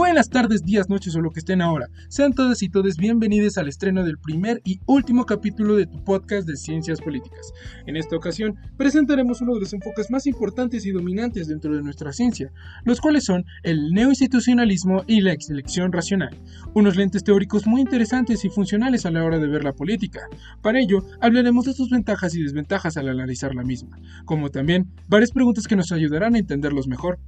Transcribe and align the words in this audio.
Buenas 0.00 0.30
tardes, 0.30 0.64
días, 0.64 0.88
noches 0.88 1.14
o 1.14 1.20
lo 1.20 1.30
que 1.30 1.40
estén 1.40 1.60
ahora. 1.60 1.90
Sean 2.08 2.32
todas 2.32 2.62
y 2.62 2.70
todos 2.70 2.96
bienvenidos 2.96 3.58
al 3.58 3.68
estreno 3.68 4.02
del 4.02 4.16
primer 4.16 4.62
y 4.64 4.80
último 4.86 5.26
capítulo 5.26 5.76
de 5.76 5.84
tu 5.84 6.02
podcast 6.02 6.48
de 6.48 6.56
Ciencias 6.56 7.02
Políticas. 7.02 7.52
En 7.84 7.96
esta 7.96 8.16
ocasión 8.16 8.56
presentaremos 8.78 9.42
uno 9.42 9.52
de 9.52 9.60
los 9.60 9.74
enfoques 9.74 10.10
más 10.10 10.26
importantes 10.26 10.86
y 10.86 10.92
dominantes 10.92 11.48
dentro 11.48 11.76
de 11.76 11.82
nuestra 11.82 12.14
ciencia, 12.14 12.50
los 12.86 12.98
cuales 12.98 13.24
son 13.24 13.44
el 13.62 13.92
neoinstitucionalismo 13.92 15.04
y 15.06 15.20
la 15.20 15.36
selección 15.38 15.92
racional, 15.92 16.34
unos 16.72 16.96
lentes 16.96 17.22
teóricos 17.22 17.66
muy 17.66 17.82
interesantes 17.82 18.42
y 18.46 18.48
funcionales 18.48 19.04
a 19.04 19.10
la 19.10 19.22
hora 19.22 19.38
de 19.38 19.48
ver 19.48 19.64
la 19.64 19.74
política. 19.74 20.20
Para 20.62 20.80
ello, 20.80 21.04
hablaremos 21.20 21.66
de 21.66 21.74
sus 21.74 21.90
ventajas 21.90 22.34
y 22.34 22.42
desventajas 22.42 22.96
al 22.96 23.10
analizar 23.10 23.54
la 23.54 23.64
misma, 23.64 23.98
como 24.24 24.48
también 24.48 24.88
varias 25.08 25.30
preguntas 25.30 25.66
que 25.66 25.76
nos 25.76 25.92
ayudarán 25.92 26.36
a 26.36 26.38
entenderlos 26.38 26.88
mejor. 26.88 27.18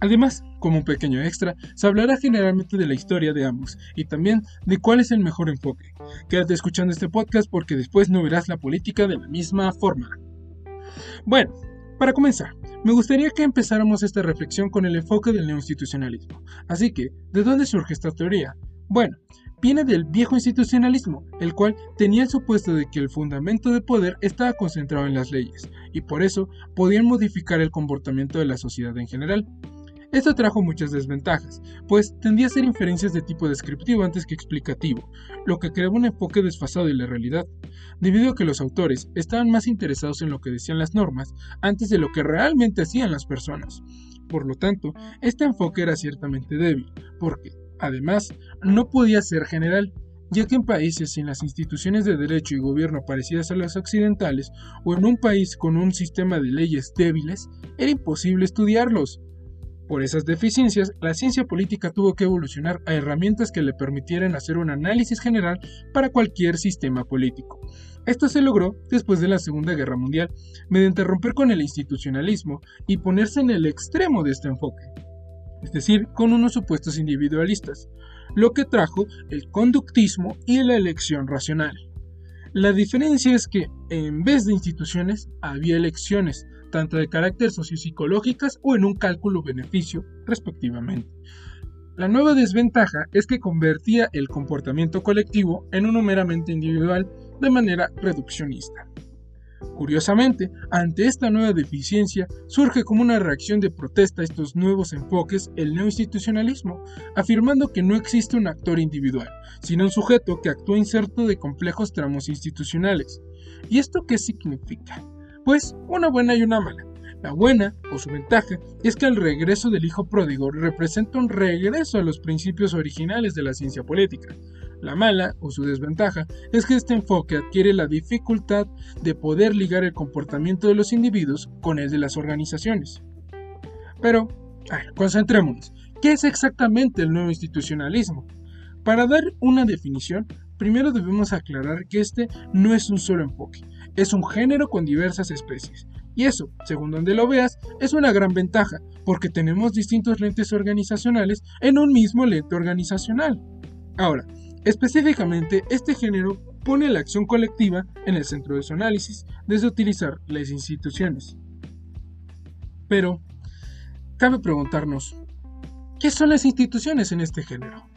Además, 0.00 0.42
como 0.60 0.78
un 0.78 0.84
pequeño 0.84 1.22
extra, 1.22 1.54
se 1.74 1.86
hablará 1.86 2.16
generalmente 2.16 2.76
de 2.76 2.86
la 2.86 2.94
historia 2.94 3.32
de 3.32 3.44
ambos 3.44 3.76
y 3.96 4.04
también 4.04 4.42
de 4.66 4.78
cuál 4.78 5.00
es 5.00 5.10
el 5.10 5.20
mejor 5.20 5.48
enfoque. 5.48 5.92
Quédate 6.28 6.54
escuchando 6.54 6.92
este 6.92 7.08
podcast 7.08 7.48
porque 7.50 7.76
después 7.76 8.08
no 8.08 8.22
verás 8.22 8.48
la 8.48 8.56
política 8.56 9.06
de 9.06 9.18
la 9.18 9.28
misma 9.28 9.72
forma. 9.72 10.10
Bueno, 11.24 11.52
para 11.98 12.12
comenzar, 12.12 12.54
me 12.84 12.92
gustaría 12.92 13.30
que 13.30 13.42
empezáramos 13.42 14.04
esta 14.04 14.22
reflexión 14.22 14.70
con 14.70 14.86
el 14.86 14.94
enfoque 14.94 15.32
del 15.32 15.48
neoinstitucionalismo. 15.48 16.42
Así 16.68 16.92
que, 16.92 17.08
¿de 17.32 17.42
dónde 17.42 17.66
surge 17.66 17.92
esta 17.92 18.12
teoría? 18.12 18.54
Bueno, 18.88 19.16
viene 19.60 19.84
del 19.84 20.04
viejo 20.04 20.36
institucionalismo, 20.36 21.24
el 21.40 21.54
cual 21.54 21.76
tenía 21.96 22.22
el 22.22 22.28
supuesto 22.28 22.74
de 22.74 22.86
que 22.86 23.00
el 23.00 23.10
fundamento 23.10 23.70
de 23.70 23.80
poder 23.80 24.16
estaba 24.20 24.52
concentrado 24.52 25.06
en 25.06 25.14
las 25.14 25.30
leyes, 25.30 25.68
y 25.92 26.00
por 26.00 26.22
eso 26.22 26.48
podían 26.76 27.04
modificar 27.04 27.60
el 27.60 27.70
comportamiento 27.70 28.38
de 28.38 28.46
la 28.46 28.56
sociedad 28.56 28.96
en 28.96 29.08
general. 29.08 29.46
Esto 30.10 30.34
trajo 30.34 30.62
muchas 30.62 30.90
desventajas, 30.90 31.60
pues 31.86 32.14
tendía 32.20 32.46
a 32.46 32.50
ser 32.50 32.64
inferencias 32.64 33.12
de 33.12 33.20
tipo 33.20 33.46
descriptivo 33.46 34.04
antes 34.04 34.24
que 34.24 34.34
explicativo, 34.34 35.10
lo 35.44 35.58
que 35.58 35.70
creaba 35.70 35.96
un 35.96 36.06
enfoque 36.06 36.40
desfasado 36.40 36.86
de 36.86 36.94
la 36.94 37.04
realidad, 37.04 37.44
debido 38.00 38.30
a 38.30 38.34
que 38.34 38.46
los 38.46 38.62
autores 38.62 39.10
estaban 39.14 39.50
más 39.50 39.66
interesados 39.66 40.22
en 40.22 40.30
lo 40.30 40.40
que 40.40 40.50
decían 40.50 40.78
las 40.78 40.94
normas 40.94 41.34
antes 41.60 41.90
de 41.90 41.98
lo 41.98 42.08
que 42.10 42.22
realmente 42.22 42.82
hacían 42.82 43.12
las 43.12 43.26
personas. 43.26 43.82
Por 44.30 44.46
lo 44.46 44.54
tanto, 44.54 44.94
este 45.20 45.44
enfoque 45.44 45.82
era 45.82 45.94
ciertamente 45.94 46.56
débil, 46.56 46.90
porque, 47.20 47.50
además, 47.78 48.32
no 48.62 48.88
podía 48.88 49.20
ser 49.20 49.44
general, 49.44 49.92
ya 50.30 50.46
que 50.46 50.54
en 50.54 50.64
países 50.64 51.12
sin 51.12 51.26
las 51.26 51.42
instituciones 51.42 52.06
de 52.06 52.16
derecho 52.16 52.54
y 52.54 52.60
gobierno 52.60 53.04
parecidas 53.06 53.50
a 53.50 53.56
las 53.56 53.76
occidentales, 53.76 54.50
o 54.84 54.94
en 54.94 55.04
un 55.04 55.18
país 55.18 55.56
con 55.58 55.76
un 55.76 55.92
sistema 55.92 56.40
de 56.40 56.50
leyes 56.50 56.94
débiles, 56.96 57.48
era 57.76 57.90
imposible 57.90 58.46
estudiarlos. 58.46 59.20
Por 59.88 60.02
esas 60.02 60.26
deficiencias, 60.26 60.92
la 61.00 61.14
ciencia 61.14 61.44
política 61.44 61.90
tuvo 61.90 62.14
que 62.14 62.24
evolucionar 62.24 62.82
a 62.84 62.92
herramientas 62.92 63.50
que 63.50 63.62
le 63.62 63.72
permitieran 63.72 64.34
hacer 64.34 64.58
un 64.58 64.68
análisis 64.68 65.18
general 65.18 65.58
para 65.94 66.10
cualquier 66.10 66.58
sistema 66.58 67.04
político. 67.04 67.58
Esto 68.04 68.28
se 68.28 68.42
logró 68.42 68.76
después 68.90 69.18
de 69.20 69.28
la 69.28 69.38
Segunda 69.38 69.74
Guerra 69.74 69.96
Mundial, 69.96 70.28
mediante 70.68 71.04
romper 71.04 71.32
con 71.32 71.50
el 71.50 71.62
institucionalismo 71.62 72.60
y 72.86 72.98
ponerse 72.98 73.40
en 73.40 73.48
el 73.48 73.64
extremo 73.64 74.22
de 74.22 74.32
este 74.32 74.48
enfoque, 74.48 74.84
es 75.62 75.72
decir, 75.72 76.06
con 76.14 76.34
unos 76.34 76.52
supuestos 76.52 76.98
individualistas, 76.98 77.88
lo 78.36 78.52
que 78.52 78.66
trajo 78.66 79.06
el 79.30 79.50
conductismo 79.50 80.36
y 80.44 80.62
la 80.62 80.76
elección 80.76 81.26
racional. 81.26 81.74
La 82.52 82.72
diferencia 82.72 83.34
es 83.34 83.48
que, 83.48 83.68
en 83.88 84.22
vez 84.22 84.44
de 84.44 84.52
instituciones, 84.52 85.28
había 85.40 85.76
elecciones, 85.76 86.46
tanto 86.70 86.96
de 86.96 87.08
carácter 87.08 87.50
sociopsicológicas 87.50 88.58
o 88.62 88.76
en 88.76 88.84
un 88.84 88.94
cálculo 88.94 89.42
beneficio, 89.42 90.04
respectivamente. 90.26 91.08
La 91.96 92.06
nueva 92.06 92.34
desventaja 92.34 93.06
es 93.12 93.26
que 93.26 93.40
convertía 93.40 94.08
el 94.12 94.28
comportamiento 94.28 95.02
colectivo 95.02 95.66
en 95.72 95.84
uno 95.84 96.00
meramente 96.00 96.52
individual 96.52 97.10
de 97.40 97.50
manera 97.50 97.90
reduccionista. 97.96 98.86
Curiosamente, 99.74 100.50
ante 100.70 101.06
esta 101.06 101.30
nueva 101.30 101.52
deficiencia, 101.52 102.28
surge 102.46 102.84
como 102.84 103.02
una 103.02 103.18
reacción 103.18 103.58
de 103.58 103.72
protesta 103.72 104.22
a 104.22 104.24
estos 104.24 104.54
nuevos 104.54 104.92
enfoques 104.92 105.50
el 105.56 105.74
neoinstitucionalismo, 105.74 106.84
afirmando 107.16 107.72
que 107.72 107.82
no 107.82 107.96
existe 107.96 108.36
un 108.36 108.46
actor 108.46 108.78
individual, 108.78 109.28
sino 109.60 109.84
un 109.84 109.90
sujeto 109.90 110.40
que 110.40 110.50
actúa 110.50 110.78
inserto 110.78 111.26
de 111.26 111.36
complejos 111.36 111.92
tramos 111.92 112.28
institucionales. 112.28 113.20
¿Y 113.68 113.78
esto 113.78 114.04
qué 114.06 114.18
significa? 114.18 115.02
Pues 115.48 115.74
una 115.88 116.10
buena 116.10 116.34
y 116.34 116.42
una 116.42 116.60
mala. 116.60 116.84
La 117.22 117.32
buena, 117.32 117.72
o 117.90 117.98
su 117.98 118.10
ventaja, 118.10 118.58
es 118.84 118.96
que 118.96 119.06
el 119.06 119.16
regreso 119.16 119.70
del 119.70 119.86
hijo 119.86 120.06
pródigo 120.06 120.50
representa 120.50 121.18
un 121.18 121.30
regreso 121.30 121.96
a 121.96 122.02
los 122.02 122.18
principios 122.18 122.74
originales 122.74 123.32
de 123.32 123.42
la 123.42 123.54
ciencia 123.54 123.82
política. 123.82 124.36
La 124.82 124.94
mala, 124.94 125.34
o 125.40 125.50
su 125.50 125.62
desventaja, 125.62 126.26
es 126.52 126.66
que 126.66 126.74
este 126.74 126.92
enfoque 126.92 127.38
adquiere 127.38 127.72
la 127.72 127.86
dificultad 127.86 128.66
de 129.02 129.14
poder 129.14 129.56
ligar 129.56 129.84
el 129.84 129.94
comportamiento 129.94 130.68
de 130.68 130.74
los 130.74 130.92
individuos 130.92 131.48
con 131.62 131.78
el 131.78 131.88
de 131.88 131.96
las 131.96 132.18
organizaciones. 132.18 133.02
Pero, 134.02 134.28
concentrémonos. 134.96 135.72
¿Qué 136.02 136.12
es 136.12 136.24
exactamente 136.24 137.00
el 137.00 137.10
nuevo 137.10 137.30
institucionalismo? 137.30 138.26
Para 138.84 139.06
dar 139.06 139.24
una 139.40 139.64
definición, 139.64 140.26
primero 140.58 140.92
debemos 140.92 141.32
aclarar 141.32 141.86
que 141.86 142.00
este 142.00 142.28
no 142.52 142.74
es 142.74 142.90
un 142.90 142.98
solo 142.98 143.22
enfoque, 143.24 143.60
es 143.96 144.12
un 144.12 144.26
género 144.26 144.68
con 144.68 144.84
diversas 144.84 145.30
especies. 145.30 145.86
Y 146.14 146.24
eso, 146.24 146.50
según 146.64 146.90
donde 146.90 147.14
lo 147.14 147.28
veas, 147.28 147.58
es 147.80 147.92
una 147.92 148.12
gran 148.12 148.34
ventaja, 148.34 148.78
porque 149.04 149.28
tenemos 149.28 149.72
distintos 149.72 150.20
lentes 150.20 150.52
organizacionales 150.52 151.44
en 151.60 151.78
un 151.78 151.92
mismo 151.92 152.26
lente 152.26 152.56
organizacional. 152.56 153.40
Ahora, 153.96 154.26
específicamente, 154.64 155.62
este 155.70 155.94
género 155.94 156.42
pone 156.64 156.88
la 156.88 156.98
acción 156.98 157.24
colectiva 157.24 157.86
en 158.04 158.16
el 158.16 158.24
centro 158.24 158.56
de 158.56 158.64
su 158.64 158.74
análisis, 158.74 159.26
desde 159.46 159.68
utilizar 159.68 160.18
las 160.26 160.50
instituciones. 160.50 161.36
Pero, 162.88 163.22
cabe 164.16 164.40
preguntarnos, 164.40 165.14
¿qué 166.00 166.10
son 166.10 166.30
las 166.30 166.44
instituciones 166.44 167.12
en 167.12 167.20
este 167.20 167.42
género? 167.42 167.88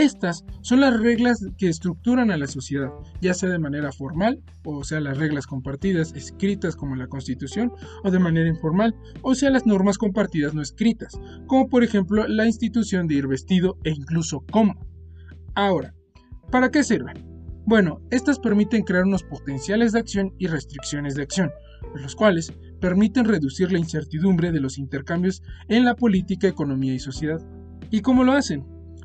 Estas 0.00 0.46
son 0.62 0.80
las 0.80 0.98
reglas 0.98 1.44
que 1.58 1.68
estructuran 1.68 2.30
a 2.30 2.38
la 2.38 2.46
sociedad, 2.46 2.88
ya 3.20 3.34
sea 3.34 3.50
de 3.50 3.58
manera 3.58 3.92
formal, 3.92 4.42
o 4.64 4.82
sea 4.82 4.98
las 4.98 5.18
reglas 5.18 5.46
compartidas 5.46 6.14
escritas 6.14 6.74
como 6.74 6.96
la 6.96 7.06
Constitución, 7.06 7.70
o 8.02 8.10
de 8.10 8.18
manera 8.18 8.48
informal, 8.48 8.94
o 9.20 9.34
sea 9.34 9.50
las 9.50 9.66
normas 9.66 9.98
compartidas 9.98 10.54
no 10.54 10.62
escritas, 10.62 11.20
como 11.46 11.68
por 11.68 11.84
ejemplo 11.84 12.26
la 12.26 12.46
institución 12.46 13.08
de 13.08 13.16
ir 13.16 13.26
vestido 13.26 13.76
e 13.84 13.90
incluso 13.90 14.42
cómo. 14.50 14.74
Ahora, 15.54 15.94
¿para 16.50 16.70
qué 16.70 16.82
sirven? 16.82 17.18
Bueno, 17.66 18.00
estas 18.10 18.38
permiten 18.38 18.84
crear 18.84 19.04
unos 19.04 19.22
potenciales 19.22 19.92
de 19.92 19.98
acción 19.98 20.32
y 20.38 20.46
restricciones 20.46 21.14
de 21.14 21.24
acción, 21.24 21.50
los 21.94 22.16
cuales 22.16 22.54
permiten 22.80 23.26
reducir 23.26 23.70
la 23.70 23.78
incertidumbre 23.78 24.50
de 24.50 24.60
los 24.60 24.78
intercambios 24.78 25.42
en 25.68 25.84
la 25.84 25.94
política, 25.94 26.48
economía 26.48 26.94
y 26.94 27.00
sociedad. 27.00 27.46
¿Y 27.90 28.00
cómo 28.00 28.24
lo 28.24 28.32
hacen? 28.32 28.64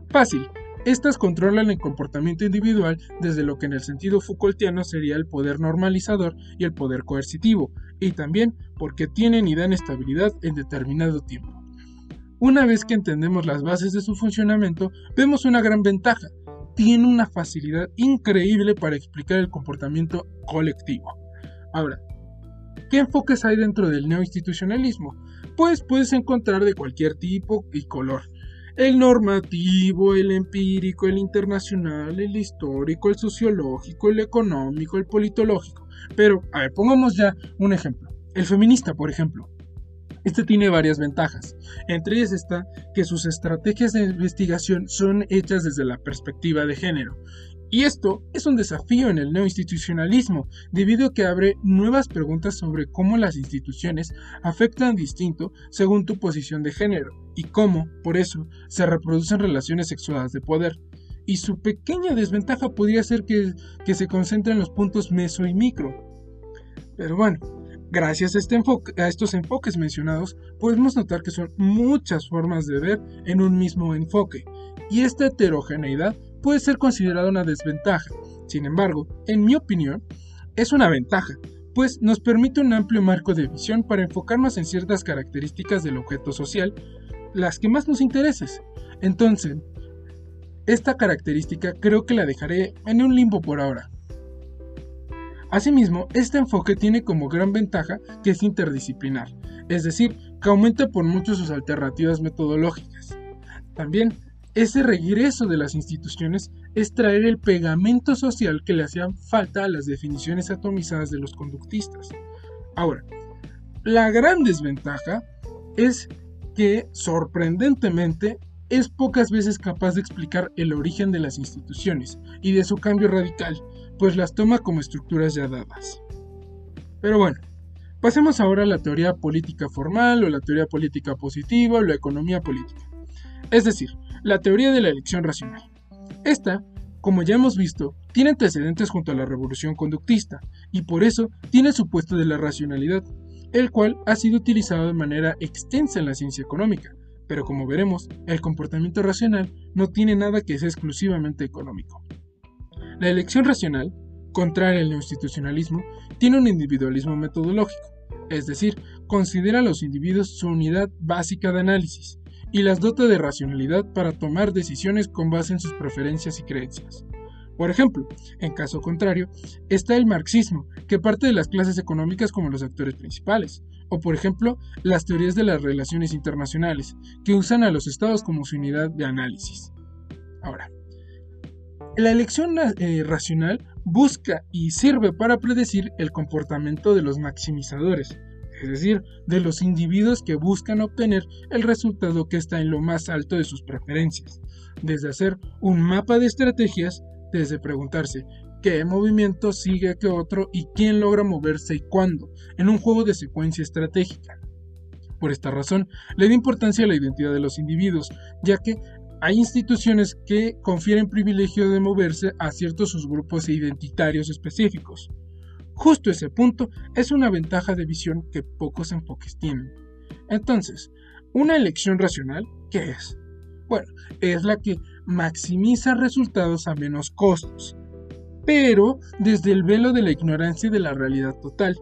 Fácil, 0.10 0.48
estas 0.86 1.18
controlan 1.18 1.72
el 1.72 1.80
comportamiento 1.80 2.46
individual 2.46 3.00
desde 3.20 3.44
lo 3.44 3.58
que 3.58 3.66
en 3.66 3.74
el 3.74 3.82
sentido 3.82 4.22
Foucaultiano 4.22 4.84
sería 4.84 5.16
el 5.16 5.26
poder 5.26 5.60
normalizador 5.60 6.36
y 6.60 6.64
el 6.64 6.74
poder 6.74 7.04
coercitivo, 7.04 7.72
y 8.00 8.12
también 8.12 8.56
porque 8.78 9.08
tienen 9.08 9.48
y 9.48 9.56
dan 9.56 9.74
estabilidad 9.74 10.32
en 10.44 10.54
determinado 10.54 11.22
tiempo. 11.22 11.52
Una 12.40 12.68
vez 12.68 12.86
que 12.86 12.94
entendemos 12.94 13.48
las 13.48 13.64
bases 13.64 13.94
de 13.94 14.02
su 14.02 14.14
funcionamiento, 14.14 14.92
vemos 15.18 15.46
una 15.46 15.62
gran 15.62 15.82
ventaja. 15.82 16.28
Tiene 16.76 17.08
una 17.08 17.26
facilidad 17.26 17.90
increíble 17.96 18.76
para 18.76 18.96
explicar 18.96 19.40
el 19.40 19.50
comportamiento 19.50 20.28
colectivo. 20.46 21.18
Ahora, 21.74 22.00
¿qué 22.92 23.00
enfoques 23.00 23.44
hay 23.44 23.56
dentro 23.56 23.90
del 23.90 24.08
neoinstitucionalismo? 24.08 25.16
Pues 25.58 25.82
puedes 25.82 26.14
encontrar 26.14 26.64
de 26.64 26.76
cualquier 26.76 27.16
tipo 27.16 27.66
y 27.74 27.86
color 27.86 28.22
el 28.76 29.00
normativo, 29.00 30.16
el 30.16 30.32
empírico, 30.32 31.08
el 31.08 31.18
internacional, 31.18 32.20
el 32.20 32.36
histórico, 32.36 33.10
el 33.10 33.16
sociológico, 33.16 34.10
el 34.10 34.20
económico, 34.20 34.98
el 34.98 35.06
politológico. 35.06 35.88
Pero, 36.16 36.42
a 36.52 36.62
ver, 36.62 36.74
pongamos 36.74 37.16
ya 37.16 37.36
un 37.58 37.74
ejemplo. 37.74 38.10
El 38.34 38.46
feminista, 38.46 38.94
por 38.94 39.10
ejemplo. 39.10 39.50
Este 40.26 40.44
tiene 40.44 40.70
varias 40.70 40.98
ventajas. 40.98 41.56
Entre 41.88 42.18
ellas 42.18 42.34
está 42.34 42.66
que 42.96 43.06
sus 43.06 43.26
estrategias 43.26 43.94
de 43.94 44.06
investigación 44.06 44.90
son 44.90 45.26
hechas 45.30 45.64
desde 45.64 45.86
la 45.86 46.00
perspectiva 46.00 46.66
de 46.66 46.76
género 46.76 47.16
y 47.72 47.84
esto 47.84 48.24
es 48.34 48.46
un 48.46 48.56
desafío 48.56 49.10
en 49.10 49.18
el 49.18 49.34
neoinstitucionalismo, 49.34 50.48
debido 50.72 51.08
a 51.08 51.14
que 51.14 51.26
abre 51.26 51.56
nuevas 51.64 52.08
preguntas 52.08 52.58
sobre 52.58 52.88
cómo 52.88 53.18
las 53.18 53.36
instituciones 53.36 54.14
afectan 54.44 54.96
distinto 54.96 55.52
según 55.72 56.06
tu 56.06 56.18
posición 56.18 56.64
de 56.64 56.72
género, 56.72 57.12
y 57.36 57.44
cómo, 57.44 57.88
por 58.04 58.18
eso, 58.18 58.48
se 58.70 58.86
reproducen 58.86 59.40
relaciones 59.40 59.88
sexuales 59.88 60.32
de 60.32 60.42
poder. 60.42 60.80
Y 61.26 61.38
su 61.38 61.60
pequeña 61.60 62.14
desventaja 62.14 62.70
podría 62.70 63.04
ser 63.04 63.26
que, 63.26 63.54
que 63.84 63.96
se 63.96 64.08
concentra 64.08 64.54
en 64.54 64.60
los 64.60 64.70
puntos 64.70 65.12
meso 65.12 65.46
y 65.46 65.54
micro. 65.54 65.92
Pero 66.96 67.16
bueno, 67.16 67.40
Gracias 67.92 68.36
a, 68.36 68.40
este 68.40 68.60
estos 68.98 69.34
enfoques 69.36 69.78
mencionados, 69.78 70.36
podemos 70.60 70.96
notar 70.96 71.22
que 71.22 71.32
son 71.32 71.54
muchas 71.56 72.28
formas 72.28 72.66
de 72.66 72.80
ver 72.80 73.02
en 73.26 73.40
un 73.40 73.58
mismo 73.58 73.96
enfoque, 73.96 74.44
y 74.90 75.02
esta 75.02 75.28
heterogeneidad 75.28 76.16
puede 76.46 76.60
ser 76.60 76.78
considerada 76.78 77.28
una 77.28 77.44
desventaja. 77.44 78.12
Sin 78.46 78.68
embargo, 78.68 79.08
en 79.26 79.44
mi 79.44 79.56
opinión, 79.56 80.04
es 80.56 80.74
una 80.74 80.88
ventaja, 80.90 81.34
pues 81.74 82.04
nos 82.04 82.20
permite 82.20 82.62
un 82.62 82.72
amplio 82.72 83.02
marco 83.02 83.34
de 83.34 83.48
visión 83.48 83.82
para 83.82 84.04
enfocarnos 84.04 84.56
en 84.60 84.66
ciertas 84.66 85.04
características 85.04 85.82
del 85.82 85.98
objeto 85.98 86.32
social, 86.32 86.72
las 87.34 87.58
que 87.58 87.68
más 87.68 87.88
nos 87.88 88.00
interesen. 88.00 88.48
Entonces, 89.02 89.58
esta 90.68 90.98
característica 90.98 91.74
creo 91.74 92.06
que 92.06 92.14
la 92.14 92.28
dejaré 92.28 92.76
en 92.86 93.02
un 93.02 93.16
limbo 93.16 93.42
por 93.42 93.60
ahora. 93.60 93.90
Asimismo, 95.50 96.08
este 96.14 96.38
enfoque 96.38 96.76
tiene 96.76 97.04
como 97.04 97.28
gran 97.28 97.54
ventaja 97.54 97.98
que 98.24 98.30
es 98.30 98.44
interdisciplinar, 98.44 99.30
es 99.68 99.84
decir, 99.84 100.16
que 100.40 100.50
aumenta 100.50 100.90
por 100.90 101.06
mucho 101.06 101.34
sus 101.34 101.50
alternativas 101.50 102.22
metodológicas. 102.22 103.18
También, 103.74 104.14
ese 104.56 104.84
regreso 104.84 105.48
de 105.48 105.58
las 105.58 105.76
instituciones 105.76 106.50
es 106.76 106.94
traer 106.94 107.26
el 107.26 107.40
pegamento 107.40 108.16
social 108.16 108.64
que 108.66 108.74
le 108.74 108.84
hacía 108.84 109.10
falta 109.30 109.66
a 109.66 109.68
las 109.68 109.86
definiciones 109.86 110.50
atomizadas 110.50 111.12
de 111.12 111.20
los 111.20 111.34
conductistas. 111.34 112.10
Ahora, 112.78 113.04
la 113.84 114.10
gran 114.12 114.44
desventaja 114.44 115.24
es 115.76 116.08
que, 116.56 116.88
sorprendentemente, 116.94 118.40
es 118.70 118.88
pocas 118.88 119.30
veces 119.30 119.60
capaz 119.60 119.96
de 119.96 120.02
explicar 120.02 120.52
el 120.56 120.72
origen 120.72 121.12
de 121.12 121.20
las 121.20 121.38
instituciones 121.38 122.18
y 122.42 122.54
de 122.54 122.64
su 122.64 122.78
cambio 122.78 123.10
radical, 123.10 123.62
pues 124.00 124.16
las 124.16 124.34
toma 124.34 124.60
como 124.60 124.80
estructuras 124.80 125.36
ya 125.36 125.50
dadas. 125.50 126.02
Pero 127.02 127.18
bueno, 127.20 127.40
pasemos 128.00 128.40
ahora 128.40 128.64
a 128.64 128.68
la 128.68 128.80
teoría 128.80 129.16
política 129.16 129.68
formal 129.68 130.24
o 130.24 130.30
la 130.30 130.40
teoría 130.40 130.66
política 130.66 131.16
positiva 131.16 131.80
o 131.80 131.84
la 131.84 131.94
economía 131.94 132.40
política. 132.40 132.82
Es 133.52 133.66
decir, 133.66 133.90
la 134.26 134.40
teoría 134.40 134.72
de 134.72 134.82
la 134.82 134.90
elección 134.90 135.24
racional. 135.24 135.62
Esta, 136.24 136.64
como 137.00 137.22
ya 137.22 137.36
hemos 137.36 137.58
visto, 137.58 137.96
tiene 138.12 138.32
antecedentes 138.32 138.90
junto 138.90 139.12
a 139.12 139.16
la 139.16 139.24
revolución 139.24 139.76
conductista 139.76 140.40
y 140.72 140.82
por 140.82 141.04
eso 141.04 141.30
tiene 141.52 141.72
su 141.72 141.88
puesto 141.88 142.18
de 142.18 142.26
la 142.26 142.38
racionalidad, 142.38 143.04
el 143.54 143.70
cual 143.70 143.98
ha 144.08 144.16
sido 144.16 144.38
utilizado 144.38 144.88
de 144.88 144.96
manera 144.96 145.36
extensa 145.40 146.00
en 146.00 146.08
la 146.08 146.16
ciencia 146.16 146.42
económica, 146.42 146.96
pero 147.28 147.46
como 147.46 147.68
veremos, 147.68 148.10
el 148.26 148.42
comportamiento 148.42 149.04
racional 149.04 149.54
no 149.76 149.90
tiene 149.90 150.16
nada 150.16 150.42
que 150.42 150.58
sea 150.58 150.70
exclusivamente 150.70 151.46
económico. 151.46 152.04
La 153.00 153.10
elección 153.10 153.46
racional, 153.46 153.94
contraria 154.34 154.82
al 154.82 154.92
institucionalismo, 154.92 155.84
tiene 156.18 156.40
un 156.40 156.48
individualismo 156.48 157.16
metodológico, 157.16 157.94
es 158.32 158.48
decir, 158.48 158.76
considera 159.06 159.60
a 159.60 159.62
los 159.62 159.84
individuos 159.84 160.40
su 160.40 160.48
unidad 160.48 160.90
básica 161.00 161.52
de 161.52 161.60
análisis 161.60 162.18
y 162.56 162.64
las 162.64 162.80
dota 162.80 163.04
de 163.04 163.18
racionalidad 163.18 163.84
para 163.92 164.14
tomar 164.14 164.54
decisiones 164.54 165.10
con 165.10 165.30
base 165.30 165.52
en 165.52 165.60
sus 165.60 165.74
preferencias 165.74 166.40
y 166.40 166.44
creencias. 166.44 167.04
Por 167.58 167.70
ejemplo, 167.70 168.08
en 168.40 168.54
caso 168.54 168.80
contrario, 168.80 169.30
está 169.68 169.98
el 169.98 170.06
marxismo, 170.06 170.66
que 170.88 170.98
parte 170.98 171.28
de 171.28 171.34
las 171.34 171.50
clases 171.50 171.78
económicas 171.78 172.32
como 172.32 172.50
los 172.50 172.64
actores 172.64 172.96
principales, 172.96 173.62
o 173.90 174.00
por 174.00 174.16
ejemplo, 174.16 174.58
las 174.84 175.04
teorías 175.04 175.36
de 175.36 175.44
las 175.44 175.64
relaciones 175.64 176.14
internacionales, 176.14 176.96
que 177.26 177.34
usan 177.34 177.62
a 177.62 177.72
los 177.72 177.88
estados 177.88 178.24
como 178.24 178.46
su 178.46 178.56
unidad 178.56 178.90
de 178.90 179.04
análisis. 179.04 179.74
Ahora, 180.42 180.72
la 181.98 182.10
elección 182.10 182.56
eh, 182.58 183.04
racional 183.04 183.68
busca 183.84 184.46
y 184.54 184.72
sirve 184.72 185.12
para 185.12 185.40
predecir 185.40 185.92
el 185.98 186.12
comportamiento 186.12 186.96
de 186.96 187.02
los 187.02 187.20
maximizadores, 187.20 188.18
es 188.62 188.70
decir, 188.70 189.04
de 189.28 189.40
los 189.40 189.62
individuos 189.62 190.24
que 190.24 190.36
buscan 190.36 190.82
obtener 190.82 191.24
el 191.50 191.64
resultado 191.64 192.28
que 192.28 192.38
está 192.38 192.62
en 192.62 192.70
lo 192.70 192.82
más 192.82 193.10
alto 193.10 193.36
de 193.36 193.44
sus 193.44 193.62
preferencias, 193.62 194.42
desde 194.82 195.10
hacer 195.10 195.38
un 195.62 195.82
mapa 195.82 196.20
de 196.20 196.28
estrategias, 196.28 197.04
desde 197.32 197.60
preguntarse 197.60 198.26
qué 198.62 198.84
movimiento 198.86 199.54
sigue 199.54 199.90
a 199.90 199.96
qué 199.96 200.08
otro 200.08 200.50
y 200.52 200.68
quién 200.74 201.00
logra 201.00 201.24
moverse 201.24 201.76
y 201.76 201.80
cuándo, 201.82 202.32
en 202.58 202.70
un 202.70 202.78
juego 202.78 203.04
de 203.04 203.14
secuencia 203.14 203.62
estratégica. 203.62 204.40
Por 205.20 205.32
esta 205.32 205.52
razón, 205.52 205.88
le 206.18 206.28
da 206.28 206.34
importancia 206.34 206.86
a 206.86 206.88
la 206.88 206.96
identidad 206.96 207.34
de 207.34 207.40
los 207.40 207.60
individuos, 207.60 208.10
ya 208.44 208.58
que 208.58 208.76
hay 209.22 209.36
instituciones 209.36 210.18
que 210.26 210.58
confieren 210.62 211.10
privilegio 211.10 211.70
de 211.70 211.80
moverse 211.80 212.34
a 212.38 212.52
ciertos 212.52 212.92
subgrupos 212.92 213.50
identitarios 213.50 214.30
específicos. 214.30 215.10
Justo 215.76 216.10
ese 216.10 216.30
punto 216.30 216.70
es 216.96 217.12
una 217.12 217.30
ventaja 217.30 217.76
de 217.76 217.86
visión 217.86 218.24
que 218.32 218.44
pocos 218.44 218.92
enfoques 218.92 219.38
tienen. 219.38 219.72
Entonces, 220.30 220.92
una 221.34 221.56
elección 221.56 222.00
racional, 222.00 222.46
¿qué 222.72 222.92
es? 222.92 223.18
Bueno, 223.68 223.88
es 224.22 224.44
la 224.44 224.58
que 224.58 224.78
maximiza 225.06 225.94
resultados 225.94 226.68
a 226.68 226.76
menos 226.76 227.12
costos, 227.12 227.76
pero 228.46 229.00
desde 229.20 229.52
el 229.52 229.64
velo 229.64 229.92
de 229.92 230.02
la 230.02 230.12
ignorancia 230.12 230.70
de 230.70 230.80
la 230.80 230.94
realidad 230.94 231.36
total, 231.42 231.76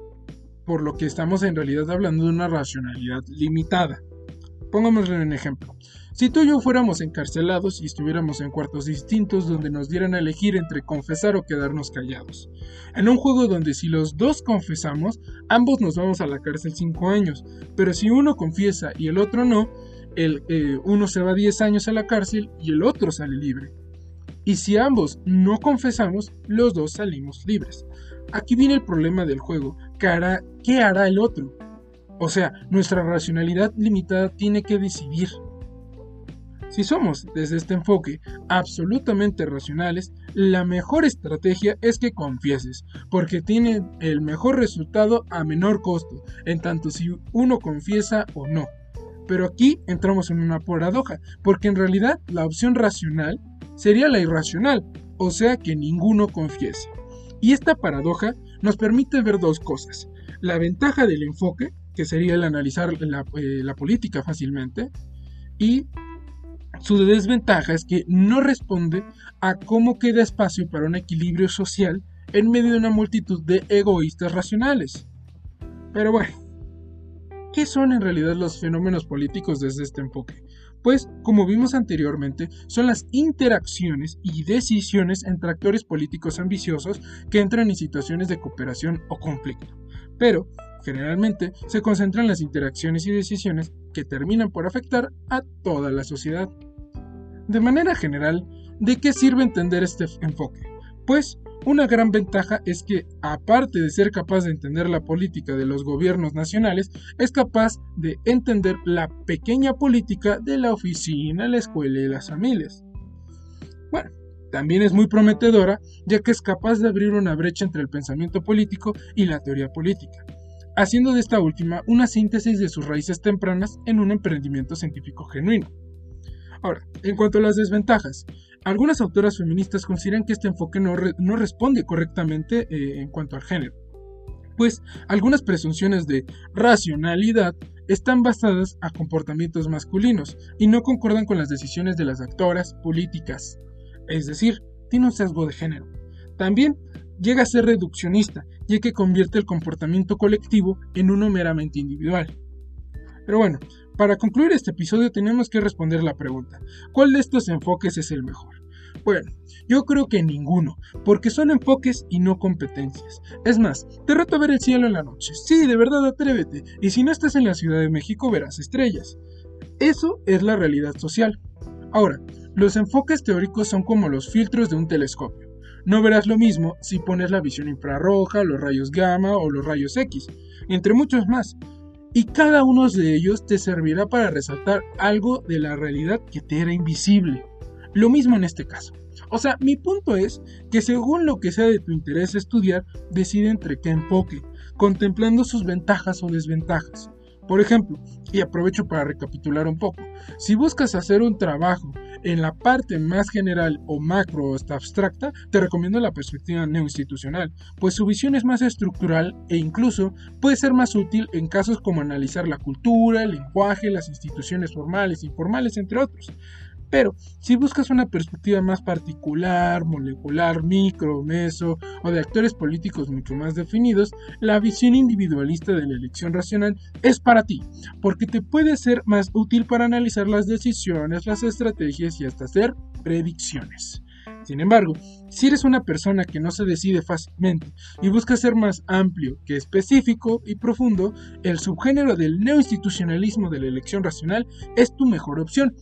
por 0.66 0.82
lo 0.82 0.96
que 0.96 1.06
estamos 1.06 1.44
en 1.44 1.56
realidad 1.56 1.90
hablando 1.92 2.24
de 2.24 2.32
una 2.32 2.48
racionalidad 2.48 3.22
limitada. 3.28 4.02
Pongámosle 4.72 5.22
un 5.22 5.34
ejemplo. 5.34 5.76
Si 6.14 6.30
tú 6.30 6.44
y 6.44 6.48
yo 6.48 6.60
fuéramos 6.60 7.02
encarcelados 7.02 7.82
y 7.82 7.86
estuviéramos 7.86 8.40
en 8.40 8.52
cuartos 8.52 8.86
distintos 8.86 9.48
donde 9.48 9.72
nos 9.72 9.90
dieran 9.90 10.14
a 10.14 10.20
elegir 10.20 10.56
entre 10.56 10.84
confesar 10.84 11.36
o 11.36 11.42
quedarnos 11.42 11.90
callados. 11.90 12.52
En 12.96 13.10
un 13.10 13.18
juego 13.18 13.48
donde 13.48 13.74
si 13.74 13.88
los 13.88 14.16
dos 14.16 14.44
confesamos, 14.44 15.20
ambos 15.50 15.82
nos 15.82 15.96
vamos 15.96 16.22
a 16.22 16.28
la 16.28 16.40
cárcel 16.40 16.76
5 16.76 17.10
años, 17.10 17.44
pero 17.76 17.96
si 17.96 18.12
uno 18.12 18.36
confiesa 18.36 18.92
y 18.96 19.08
el 19.08 19.18
otro 19.18 19.44
no, 19.44 19.72
el, 20.16 20.44
eh, 20.50 20.78
uno 20.84 21.08
se 21.08 21.20
va 21.20 21.34
10 21.34 21.62
años 21.62 21.88
a 21.88 21.94
la 21.94 22.06
cárcel 22.06 22.52
y 22.62 22.74
el 22.74 22.84
otro 22.84 23.12
sale 23.12 23.36
libre. 23.36 23.72
Y 24.46 24.58
si 24.58 24.78
ambos 24.78 25.20
no 25.26 25.58
confesamos, 25.58 26.32
los 26.48 26.76
dos 26.76 26.92
salimos 26.92 27.44
libres. 27.48 27.88
Aquí 28.32 28.54
viene 28.56 28.76
el 28.76 28.86
problema 28.86 29.26
del 29.26 29.40
juego. 29.40 29.78
¿Qué 29.98 30.08
hará 30.78 31.08
el 31.08 31.18
otro? 31.18 31.58
O 32.20 32.30
sea, 32.30 32.54
nuestra 32.70 33.02
racionalidad 33.02 33.74
limitada 33.76 34.30
tiene 34.30 34.62
que 34.62 34.78
decidir. 34.78 35.30
Si 36.74 36.84
somos, 36.84 37.28
desde 37.36 37.58
este 37.58 37.76
enfoque, 37.76 38.20
absolutamente 38.50 39.46
racionales, 39.46 40.12
la 40.34 40.66
mejor 40.66 41.06
estrategia 41.06 41.78
es 41.82 42.00
que 42.00 42.14
confieses, 42.14 42.84
porque 43.12 43.44
tiene 43.44 43.84
el 44.00 44.22
mejor 44.22 44.58
resultado 44.58 45.24
a 45.30 45.44
menor 45.44 45.84
costo, 45.84 46.24
en 46.48 46.62
tanto 46.62 46.90
si 46.90 47.16
uno 47.32 47.60
confiesa 47.60 48.26
o 48.34 48.48
no. 48.48 48.66
Pero 49.28 49.46
aquí 49.46 49.82
entramos 49.86 50.32
en 50.32 50.40
una 50.40 50.60
paradoja, 50.60 51.20
porque 51.44 51.68
en 51.68 51.76
realidad 51.76 52.20
la 52.26 52.44
opción 52.44 52.74
racional 52.74 53.40
sería 53.76 54.10
la 54.10 54.18
irracional, 54.18 54.84
o 55.18 55.30
sea 55.30 55.58
que 55.58 55.76
ninguno 55.76 56.28
confiese. 56.28 56.90
Y 57.40 57.54
esta 57.54 57.76
paradoja 57.76 58.34
nos 58.64 58.78
permite 58.78 59.22
ver 59.22 59.38
dos 59.38 59.60
cosas. 59.60 60.10
La 60.42 60.58
ventaja 60.58 61.06
del 61.06 61.22
enfoque, 61.22 61.70
que 61.94 62.06
sería 62.06 62.34
el 62.34 62.44
analizar 62.44 62.92
eh, 62.92 63.62
la, 63.64 63.76
política 63.76 64.24
fácilmente, 64.24 64.90
y 65.60 65.86
su 66.80 67.06
desventaja 67.06 67.74
es 67.74 67.86
que 67.86 68.04
no 68.08 68.42
responde 68.42 69.04
a 69.42 69.56
cómo 69.56 70.00
queda 70.00 70.24
espacio 70.24 70.70
para 70.70 70.86
un 70.86 70.96
equilibrio 70.96 71.48
social 71.48 72.04
en 72.34 72.50
medio 72.50 72.72
de 72.72 72.80
una 72.80 72.90
multitud 72.90 73.42
de 73.44 73.64
egoístas 73.70 74.32
racionales. 74.32 75.08
Pero 75.94 76.12
bueno, 76.12 76.34
¿qué 77.54 77.66
son 77.66 77.94
en 77.94 78.02
realidad 78.02 78.36
los 78.36 78.60
fenómenos 78.60 79.06
políticos 79.06 79.60
desde 79.60 79.84
este 79.84 80.02
enfoque? 80.02 80.44
Pues, 80.82 81.08
como 81.22 81.46
vimos 81.46 81.76
anteriormente, 81.76 82.50
son 82.68 82.88
las 82.88 83.06
interacciones 83.12 84.20
y 84.22 84.44
decisiones 84.44 85.24
entre 85.24 85.52
actores 85.52 85.86
políticos 85.86 86.40
ambiciosos 86.40 87.00
que 87.30 87.40
entran 87.40 87.70
en 87.70 87.78
situaciones 87.78 88.28
de 88.28 88.40
cooperación 88.40 89.02
o 89.08 89.18
conflicto. 89.18 89.68
Pero, 90.18 90.50
generalmente, 90.84 91.54
se 91.68 91.82
concentran 91.82 92.26
en 92.26 92.30
las 92.32 92.42
interacciones 92.42 93.08
y 93.08 93.12
decisiones 93.12 93.72
que 93.94 94.04
terminan 94.04 94.52
por 94.52 94.66
afectar 94.68 95.10
a 95.30 95.42
toda 95.64 95.92
la 95.92 96.04
sociedad. 96.04 96.50
De 97.48 97.60
manera 97.60 97.96
general, 97.96 98.46
¿de 98.80 98.98
qué 98.98 99.14
sirve 99.14 99.44
entender 99.44 99.84
este 99.84 100.06
enfoque? 100.22 100.62
Pues 101.06 101.38
una 101.66 101.88
gran 101.88 102.12
ventaja 102.12 102.62
es 102.66 102.84
que, 102.84 103.06
aparte 103.22 103.80
de 103.80 103.90
ser 103.90 104.12
capaz 104.12 104.44
de 104.44 104.52
entender 104.52 104.90
la 104.90 105.02
política 105.02 105.56
de 105.56 105.66
los 105.66 105.84
gobiernos 105.84 106.34
nacionales, 106.34 106.92
es 107.18 107.32
capaz 107.32 107.78
de 107.96 108.18
entender 108.26 108.76
la 108.86 109.08
pequeña 109.26 109.74
política 109.74 110.40
de 110.40 110.58
la 110.58 110.74
oficina, 110.74 111.48
la 111.48 111.58
escuela 111.58 112.00
y 112.00 112.08
las 112.08 112.30
familias. 112.30 112.84
Bueno, 113.92 114.12
también 114.52 114.82
es 114.82 114.92
muy 114.92 115.08
prometedora, 115.08 115.80
ya 116.06 116.20
que 116.20 116.32
es 116.32 116.42
capaz 116.42 116.80
de 116.80 116.90
abrir 116.90 117.14
una 117.14 117.36
brecha 117.36 117.64
entre 117.64 117.82
el 117.82 117.90
pensamiento 117.90 118.42
político 118.42 118.94
y 119.16 119.26
la 119.26 119.40
teoría 119.40 119.70
política, 119.70 120.26
haciendo 120.76 121.14
de 121.14 121.20
esta 121.20 121.40
última 121.40 121.82
una 121.88 122.08
síntesis 122.08 122.60
de 122.60 122.70
sus 122.70 122.88
raíces 122.88 123.22
tempranas 123.22 123.80
en 123.86 124.00
un 124.00 124.12
emprendimiento 124.12 124.76
científico 124.76 125.26
genuino. 125.26 125.72
Ahora, 126.62 126.88
en 127.04 127.16
cuanto 127.16 127.40
a 127.40 127.42
las 127.42 127.56
desventajas, 127.56 128.26
algunas 128.64 129.02
autoras 129.02 129.38
feministas 129.38 129.86
consideran 129.86 130.24
que 130.24 130.34
este 130.34 130.48
enfoque 130.48 130.80
no, 130.80 130.96
responde 131.36 131.84
correctamente 131.84 132.68
eh, 132.70 133.02
en 133.02 133.10
cuanto 133.10 133.36
al 133.36 133.44
género. 133.44 133.74
pues 134.56 134.84
algunas 135.08 135.42
presunciones 135.42 136.06
de 136.06 136.26
racionalidad 136.54 137.56
están 137.88 138.22
basadas 138.22 138.78
a 138.82 138.92
comportamientos 138.92 139.68
masculinos 139.68 140.38
y 140.60 140.68
no 140.68 140.82
concuerdan 140.82 141.26
con 141.26 141.40
las 141.40 141.50
decisiones 141.50 141.98
de 141.98 142.06
las 142.06 142.22
actoras 142.22 142.76
políticas. 142.84 143.58
Es 144.08 144.28
decir, 144.28 144.62
tiene 144.90 145.08
un 145.08 145.12
sesgo 145.12 145.48
de 145.48 145.54
género. 145.54 145.88
También 146.38 146.78
llega 147.24 147.42
a 147.42 147.48
ser 147.48 147.66
reduccionista, 147.66 148.46
ya 148.68 148.80
que 148.80 148.94
convierte 148.94 149.40
el 149.40 149.46
comportamiento 149.46 150.18
colectivo 150.18 150.78
en 150.94 151.10
uno 151.10 151.30
meramente 151.30 151.80
individual. 151.80 152.38
Pero 153.26 153.38
bueno, 153.38 153.60
para 153.98 154.18
concluir 154.18 154.52
este 154.52 154.72
episodio 154.72 155.12
tenemos 155.12 155.50
que 155.50 155.62
responder 155.62 156.04
la 156.04 156.16
pregunta, 156.16 156.60
¿cuál 156.92 157.14
de 157.14 157.20
estos 157.20 157.48
enfoques 157.48 157.98
es 157.98 158.12
el 158.12 158.24
mejor? 158.24 158.62
Bueno, 159.04 159.32
yo 159.68 159.84
creo 159.84 160.08
que 160.08 160.24
ninguno, 160.24 160.78
porque 161.04 161.30
son 161.30 161.52
enfoques 161.52 162.06
y 162.10 162.20
no 162.20 162.38
competencias. 162.38 163.22
Es 163.44 163.60
más, 163.60 163.88
te 164.06 164.14
reto 164.14 164.36
a 164.36 164.40
ver 164.40 164.52
el 164.52 164.60
cielo 164.60 164.88
en 164.88 164.94
la 164.94 165.04
noche. 165.04 165.34
Sí, 165.34 165.68
de 165.68 165.76
verdad, 165.76 166.06
atrévete. 166.06 166.64
Y 166.82 166.90
si 166.92 167.04
no 167.04 167.12
estás 167.12 167.36
en 167.36 167.44
la 167.44 167.54
Ciudad 167.54 167.80
de 167.80 167.90
México, 167.90 168.32
verás 168.32 168.60
estrellas. 168.60 169.18
Eso 169.80 170.20
es 170.26 170.42
la 170.42 170.56
realidad 170.56 170.96
social. 170.98 171.40
Ahora, 171.92 172.20
los 172.56 172.76
enfoques 172.78 173.24
teóricos 173.24 173.68
son 173.68 173.84
como 173.84 174.10
los 174.10 174.32
filtros 174.32 174.70
de 174.70 174.78
un 174.78 174.88
telescopio. 174.88 175.53
No 175.86 176.02
verás 176.02 176.28
lo 176.28 176.38
mismo 176.38 176.76
si 176.82 177.00
pones 177.00 177.30
la 177.30 177.42
visión 177.42 177.68
infrarroja, 177.68 178.44
los 178.44 178.62
rayos 178.62 178.90
gamma 178.90 179.36
o 179.36 179.50
los 179.50 179.66
rayos 179.66 179.98
X, 179.98 180.28
entre 180.70 180.94
muchos 180.94 181.28
más. 181.28 181.58
Y 182.14 182.26
cada 182.26 182.64
uno 182.64 182.88
de 182.90 183.16
ellos 183.16 183.46
te 183.46 183.58
servirá 183.58 184.06
para 184.06 184.30
resaltar 184.30 184.82
algo 184.98 185.44
de 185.48 185.60
la 185.60 185.76
realidad 185.76 186.22
que 186.32 186.42
te 186.42 186.60
era 186.60 186.72
invisible. 186.72 187.46
Lo 187.94 188.10
mismo 188.10 188.36
en 188.36 188.44
este 188.44 188.66
caso. 188.66 188.94
O 189.30 189.38
sea, 189.38 189.58
mi 189.60 189.76
punto 189.76 190.16
es 190.16 190.42
que 190.72 190.82
según 190.82 191.26
lo 191.26 191.40
que 191.40 191.52
sea 191.52 191.66
de 191.66 191.80
tu 191.80 191.92
interés 191.92 192.36
estudiar, 192.36 192.86
decide 193.12 193.50
entre 193.50 193.80
qué 193.80 193.90
enfoque, 193.90 194.42
contemplando 194.78 195.44
sus 195.44 195.66
ventajas 195.66 196.24
o 196.24 196.28
desventajas. 196.28 197.10
Por 197.48 197.60
ejemplo, 197.60 198.00
y 198.32 198.42
aprovecho 198.42 198.88
para 198.88 199.04
recapitular 199.04 199.68
un 199.68 199.78
poco, 199.78 200.02
si 200.38 200.56
buscas 200.56 200.96
hacer 200.96 201.22
un 201.22 201.38
trabajo 201.38 201.92
en 202.24 202.42
la 202.42 202.54
parte 202.54 203.00
más 203.00 203.30
general 203.30 203.80
o 203.88 204.00
macro 204.00 204.46
o 204.46 204.56
hasta 204.56 204.76
abstracta, 204.76 205.32
te 205.52 205.60
recomiendo 205.60 206.00
la 206.00 206.12
perspectiva 206.12 206.66
neoinstitucional, 206.66 207.52
pues 207.80 207.96
su 207.96 208.06
visión 208.06 208.36
es 208.36 208.46
más 208.46 208.62
estructural 208.62 209.36
e 209.50 209.58
incluso 209.58 210.14
puede 210.40 210.56
ser 210.56 210.74
más 210.74 210.96
útil 210.96 211.28
en 211.34 211.48
casos 211.48 211.82
como 211.82 212.02
analizar 212.02 212.48
la 212.48 212.58
cultura, 212.58 213.24
el 213.24 213.32
lenguaje, 213.32 213.90
las 213.90 214.10
instituciones 214.10 214.74
formales 214.74 215.24
e 215.24 215.28
informales, 215.28 215.78
entre 215.78 216.00
otros. 216.00 216.32
Pero 216.94 217.16
si 217.40 217.56
buscas 217.56 217.90
una 217.90 218.06
perspectiva 218.06 218.62
más 218.62 218.84
particular, 218.84 219.84
molecular, 219.84 220.62
micro, 220.62 221.24
meso 221.24 221.80
o 222.04 222.12
de 222.12 222.20
actores 222.20 222.54
políticos 222.54 223.10
mucho 223.10 223.34
más 223.34 223.56
definidos, 223.56 224.12
la 224.42 224.60
visión 224.60 224.94
individualista 224.94 225.72
de 225.72 225.88
la 225.88 225.96
elección 225.96 226.34
racional 226.34 226.80
es 227.02 227.20
para 227.20 227.46
ti, 227.46 227.64
porque 228.00 228.28
te 228.28 228.44
puede 228.44 228.78
ser 228.78 229.02
más 229.08 229.32
útil 229.34 229.66
para 229.66 229.86
analizar 229.86 230.28
las 230.28 230.46
decisiones, 230.46 231.26
las 231.26 231.42
estrategias 231.42 232.22
y 232.22 232.26
hasta 232.26 232.46
hacer 232.46 232.76
predicciones. 233.04 234.04
Sin 234.44 234.60
embargo, 234.60 234.94
si 235.30 235.48
eres 235.48 235.64
una 235.64 235.82
persona 235.82 236.26
que 236.26 236.40
no 236.40 236.52
se 236.52 236.64
decide 236.64 237.02
fácilmente 237.02 237.74
y 238.04 238.10
busca 238.10 238.38
ser 238.38 238.54
más 238.54 238.84
amplio 238.86 239.40
que 239.46 239.56
específico 239.56 240.44
y 240.46 240.58
profundo, 240.58 241.16
el 241.42 241.58
subgénero 241.58 242.16
del 242.16 242.40
neoinstitucionalismo 242.40 243.50
de 243.50 243.62
la 243.62 243.68
elección 243.68 244.04
racional 244.04 244.46
es 244.76 244.96
tu 244.96 245.08
mejor 245.08 245.40
opción 245.40 245.74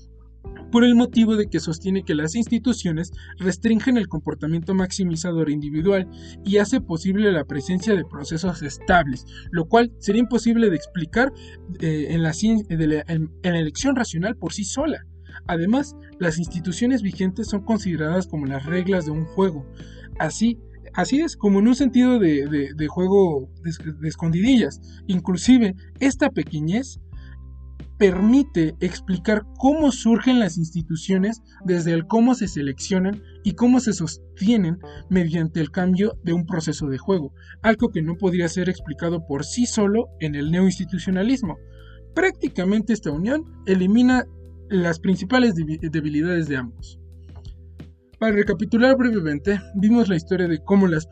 por 0.72 0.84
el 0.84 0.96
motivo 0.96 1.36
de 1.36 1.48
que 1.48 1.60
sostiene 1.60 2.04
que 2.04 2.16
las 2.16 2.36
instituciones 2.36 3.12
restringen 3.38 3.98
el 3.98 4.08
comportamiento 4.08 4.74
maximizador 4.74 5.50
individual 5.50 6.08
y 6.46 6.58
hace 6.58 6.80
posible 6.82 7.32
la 7.32 7.46
presencia 7.46 7.94
de 7.96 8.06
procesos 8.06 8.62
estables, 8.62 9.26
lo 9.52 9.66
cual 9.66 9.92
sería 10.00 10.22
imposible 10.22 10.70
de 10.70 10.76
explicar 10.76 11.34
eh, 11.80 12.08
en, 12.10 12.24
la, 12.24 12.32
en 12.40 13.30
la 13.44 13.60
elección 13.60 13.96
racional 13.96 14.36
por 14.38 14.54
sí 14.54 14.64
sola. 14.64 15.06
Además, 15.48 15.96
las 16.20 16.38
instituciones 16.38 17.02
vigentes 17.02 17.48
son 17.48 17.64
consideradas 17.64 18.28
como 18.28 18.46
las 18.46 18.66
reglas 18.66 19.06
de 19.06 19.12
un 19.12 19.26
juego. 19.26 19.66
Así, 20.20 20.58
Así 20.94 21.22
es, 21.22 21.38
como 21.38 21.60
en 21.60 21.68
un 21.68 21.76
sentido 21.76 22.20
de, 22.20 22.88
juego 22.90 23.50
de, 23.64 24.08
escondidillas. 24.08 24.82
Inclusive, 25.08 25.76
esta 26.00 26.30
pequeñez 26.30 27.00
permite 28.02 28.76
explicar 28.80 29.44
cómo 29.60 29.92
surgen 29.92 30.40
las 30.40 30.58
instituciones 30.58 31.44
desde 31.64 31.94
el 31.94 32.08
cómo 32.08 32.34
se 32.34 32.48
seleccionan 32.48 33.22
y 33.44 33.52
cómo 33.52 33.80
se 33.80 33.94
sostienen 33.94 34.80
mediante 35.12 35.60
el 35.60 35.70
cambio 35.70 36.18
de 36.24 36.34
un 36.34 36.48
proceso 36.48 36.88
de 36.88 36.98
juego, 36.98 37.32
algo 37.62 37.90
que 37.90 38.02
no 38.02 38.18
podría 38.18 38.50
ser 38.50 38.70
explicado 38.70 39.28
por 39.28 39.46
sí 39.46 39.68
solo 39.68 40.08
en 40.20 40.34
el 40.34 40.50
neoinstitucionalismo. 40.50 41.60
Prácticamente 42.16 42.92
esta 42.92 43.12
unión 43.12 43.46
elimina 43.68 44.26
las 44.68 45.00
principales 45.00 45.54
debilidades 45.54 46.48
de 46.48 46.58
ambos. 46.58 47.01
Para 48.22 48.36
recapitular 48.36 48.96
brevemente, 48.98 49.60
vimos 49.74 50.08
la 50.08 50.16
historia 50.16 50.48
de 50.48 50.60
cómo 50.64 50.86
las, 50.86 51.08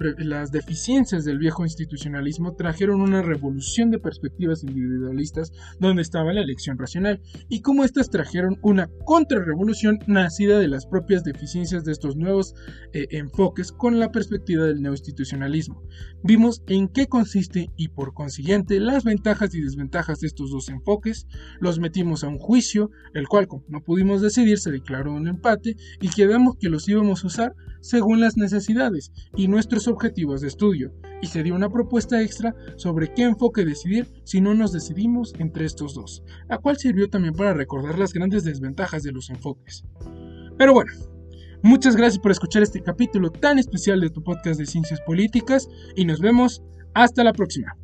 deficiencias 0.51 1.25
del 1.25 1.39
viejo 1.39 1.63
institucionalismo 1.63 2.53
trajeron 2.53 3.01
una 3.01 3.23
revolución 3.23 3.89
de 3.89 3.97
perspectivas 3.97 4.63
individualistas 4.63 5.51
donde 5.79 6.03
estaba 6.03 6.33
la 6.33 6.43
elección 6.43 6.77
racional 6.77 7.19
y 7.49 7.61
cómo 7.61 7.83
éstas 7.83 8.11
trajeron 8.11 8.59
una 8.61 8.91
contrarrevolución 9.05 9.97
nacida 10.05 10.59
de 10.59 10.67
las 10.67 10.85
propias 10.85 11.23
deficiencias 11.23 11.83
de 11.83 11.93
estos 11.93 12.15
nuevos 12.15 12.53
eh, 12.93 13.07
enfoques 13.09 13.71
con 13.71 13.97
la 13.97 14.11
perspectiva 14.11 14.65
del 14.65 14.83
neoinstitucionalismo. 14.83 15.81
Vimos 16.23 16.61
en 16.67 16.89
qué 16.89 17.07
consiste 17.07 17.71
y 17.75 17.87
por 17.87 18.13
consiguiente 18.13 18.79
las 18.79 19.03
ventajas 19.03 19.55
y 19.55 19.61
desventajas 19.61 20.19
de 20.19 20.27
estos 20.27 20.51
dos 20.51 20.69
enfoques, 20.69 21.25
los 21.59 21.79
metimos 21.79 22.23
a 22.23 22.27
un 22.27 22.37
juicio, 22.37 22.91
el 23.15 23.27
cual 23.27 23.47
como 23.47 23.65
no 23.67 23.81
pudimos 23.81 24.21
decidir 24.21 24.59
se 24.59 24.69
declaró 24.69 25.11
un 25.11 25.27
empate 25.27 25.75
y 25.99 26.09
quedamos 26.09 26.55
que 26.59 26.69
los 26.69 26.87
íbamos 26.99 27.23
a 27.23 27.27
usar 27.27 27.55
según 27.81 28.19
las 28.19 28.37
necesidades 28.37 29.11
y 29.35 29.47
nuestros 29.47 29.87
objetivos 29.87 30.41
de 30.41 30.47
estudio, 30.47 30.93
y 31.21 31.27
se 31.27 31.43
dio 31.43 31.55
una 31.55 31.69
propuesta 31.69 32.21
extra 32.21 32.55
sobre 32.77 33.13
qué 33.13 33.23
enfoque 33.23 33.65
decidir 33.65 34.07
si 34.23 34.41
no 34.41 34.53
nos 34.53 34.71
decidimos 34.71 35.33
entre 35.39 35.65
estos 35.65 35.93
dos, 35.93 36.23
la 36.47 36.57
cual 36.57 36.77
sirvió 36.77 37.09
también 37.09 37.33
para 37.33 37.53
recordar 37.53 37.97
las 37.97 38.13
grandes 38.13 38.43
desventajas 38.43 39.03
de 39.03 39.11
los 39.11 39.29
enfoques. 39.29 39.83
Pero 40.57 40.73
bueno, 40.73 40.91
muchas 41.63 41.95
gracias 41.95 42.19
por 42.19 42.31
escuchar 42.31 42.63
este 42.63 42.81
capítulo 42.81 43.31
tan 43.31 43.59
especial 43.59 43.99
de 44.01 44.09
tu 44.09 44.23
podcast 44.23 44.59
de 44.59 44.65
ciencias 44.65 45.01
políticas 45.01 45.67
y 45.95 46.05
nos 46.05 46.19
vemos 46.19 46.61
hasta 46.93 47.23
la 47.23 47.33
próxima. 47.33 47.75